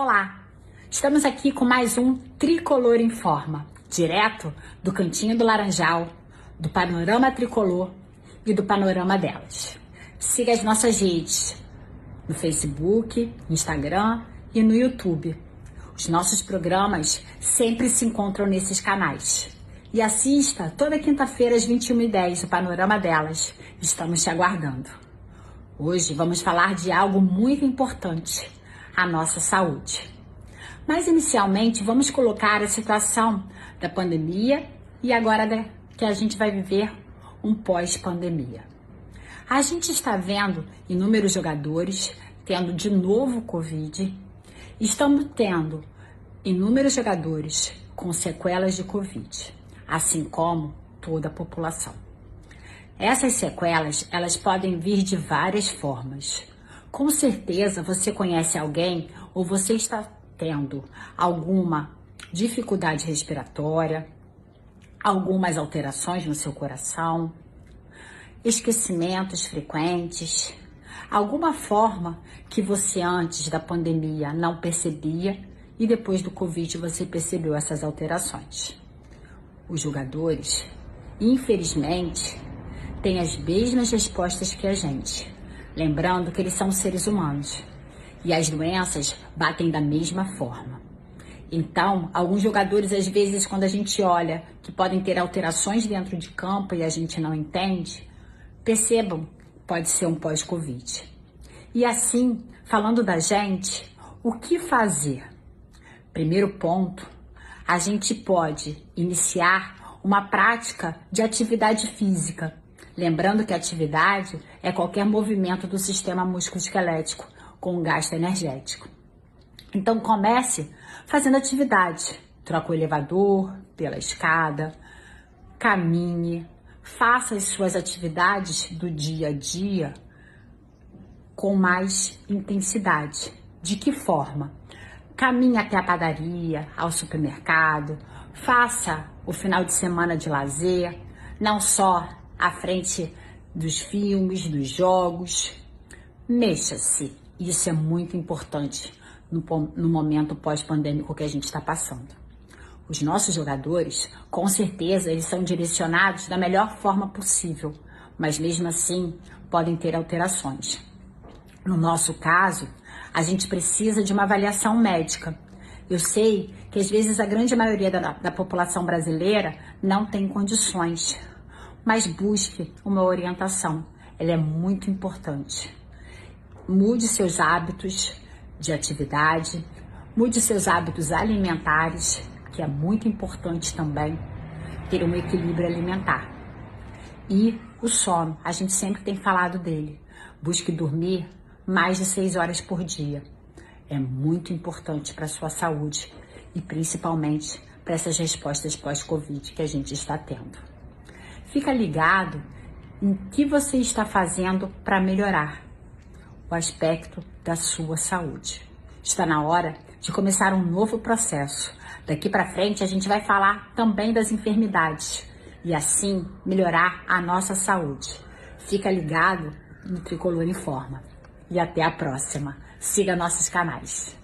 [0.00, 0.44] Olá!
[0.88, 6.06] Estamos aqui com mais um Tricolor em Forma, direto do Cantinho do Laranjal,
[6.56, 7.90] do Panorama Tricolor
[8.46, 9.76] e do Panorama delas.
[10.16, 11.60] Siga as nossas redes
[12.28, 14.22] no Facebook, Instagram
[14.54, 15.36] e no YouTube.
[15.96, 19.50] Os nossos programas sempre se encontram nesses canais.
[19.92, 23.52] E assista toda quinta-feira às 21h10 o Panorama delas.
[23.82, 24.88] Estamos te aguardando.
[25.76, 28.48] Hoje vamos falar de algo muito importante:
[28.98, 30.12] a nossa saúde.
[30.84, 33.44] Mas inicialmente vamos colocar a situação
[33.78, 34.68] da pandemia
[35.00, 36.92] e agora que a gente vai viver
[37.40, 38.64] um pós-pandemia.
[39.48, 42.12] A gente está vendo inúmeros jogadores
[42.44, 44.12] tendo de novo Covid.
[44.80, 45.84] Estamos tendo
[46.44, 49.54] inúmeros jogadores com sequelas de Covid,
[49.86, 51.94] assim como toda a população.
[52.98, 56.48] Essas sequelas, elas podem vir de várias formas.
[56.98, 60.02] Com certeza você conhece alguém ou você está
[60.36, 60.82] tendo
[61.16, 61.92] alguma
[62.32, 64.08] dificuldade respiratória,
[65.04, 67.32] algumas alterações no seu coração,
[68.44, 70.52] esquecimentos frequentes,
[71.08, 72.18] alguma forma
[72.50, 75.38] que você antes da pandemia não percebia
[75.78, 78.76] e depois do Covid você percebeu essas alterações.
[79.68, 80.66] Os jogadores,
[81.20, 82.36] infelizmente,
[83.00, 85.37] têm as mesmas respostas que a gente,
[85.78, 87.62] lembrando que eles são seres humanos
[88.24, 90.82] e as doenças batem da mesma forma.
[91.52, 96.30] Então, alguns jogadores, às vezes, quando a gente olha que podem ter alterações dentro de
[96.30, 98.06] campo e a gente não entende,
[98.64, 99.26] percebam,
[99.66, 101.04] pode ser um pós-Covid.
[101.72, 103.88] E assim, falando da gente,
[104.20, 105.24] o que fazer?
[106.12, 107.08] Primeiro ponto,
[107.66, 112.52] a gente pode iniciar uma prática de atividade física
[112.98, 117.28] Lembrando que atividade é qualquer movimento do sistema musculoesquelético
[117.60, 118.88] com gasto energético.
[119.72, 120.74] Então comece
[121.06, 122.18] fazendo atividade.
[122.44, 124.72] Troca o elevador pela escada,
[125.60, 126.44] caminhe,
[126.82, 129.94] faça as suas atividades do dia a dia
[131.36, 133.32] com mais intensidade.
[133.62, 134.52] De que forma?
[135.16, 137.96] Caminhe até a padaria, ao supermercado,
[138.34, 141.00] faça o final de semana de lazer,
[141.38, 143.12] não só à frente
[143.54, 145.52] dos filmes, dos jogos.
[146.28, 147.16] Mexa-se.
[147.38, 148.92] Isso é muito importante
[149.30, 149.42] no,
[149.76, 152.16] no momento pós-pandêmico que a gente está passando.
[152.88, 157.74] Os nossos jogadores, com certeza, eles são direcionados da melhor forma possível,
[158.16, 159.18] mas mesmo assim
[159.50, 160.80] podem ter alterações.
[161.64, 162.66] No nosso caso,
[163.12, 165.38] a gente precisa de uma avaliação médica.
[165.88, 171.18] Eu sei que às vezes a grande maioria da, da população brasileira não tem condições
[171.88, 173.82] mas busque uma orientação.
[174.18, 175.74] Ela é muito importante.
[176.68, 178.14] Mude seus hábitos
[178.60, 179.64] de atividade,
[180.14, 182.20] mude seus hábitos alimentares,
[182.52, 184.18] que é muito importante também
[184.90, 186.30] ter um equilíbrio alimentar.
[187.26, 189.98] E o sono, a gente sempre tem falado dele.
[190.42, 191.26] Busque dormir
[191.66, 193.22] mais de seis horas por dia.
[193.88, 196.12] É muito importante para a sua saúde
[196.54, 200.77] e principalmente para essas respostas pós-Covid que a gente está tendo.
[201.50, 202.42] Fica ligado
[203.00, 205.62] em que você está fazendo para melhorar
[206.50, 208.60] o aspecto da sua saúde.
[209.02, 211.72] Está na hora de começar um novo processo.
[212.06, 215.26] Daqui para frente a gente vai falar também das enfermidades
[215.64, 218.20] e assim melhorar a nossa saúde.
[218.58, 219.52] Fica ligado
[219.84, 221.02] no Tricolor Informa.
[221.50, 222.58] E até a próxima.
[222.78, 224.17] Siga nossos canais.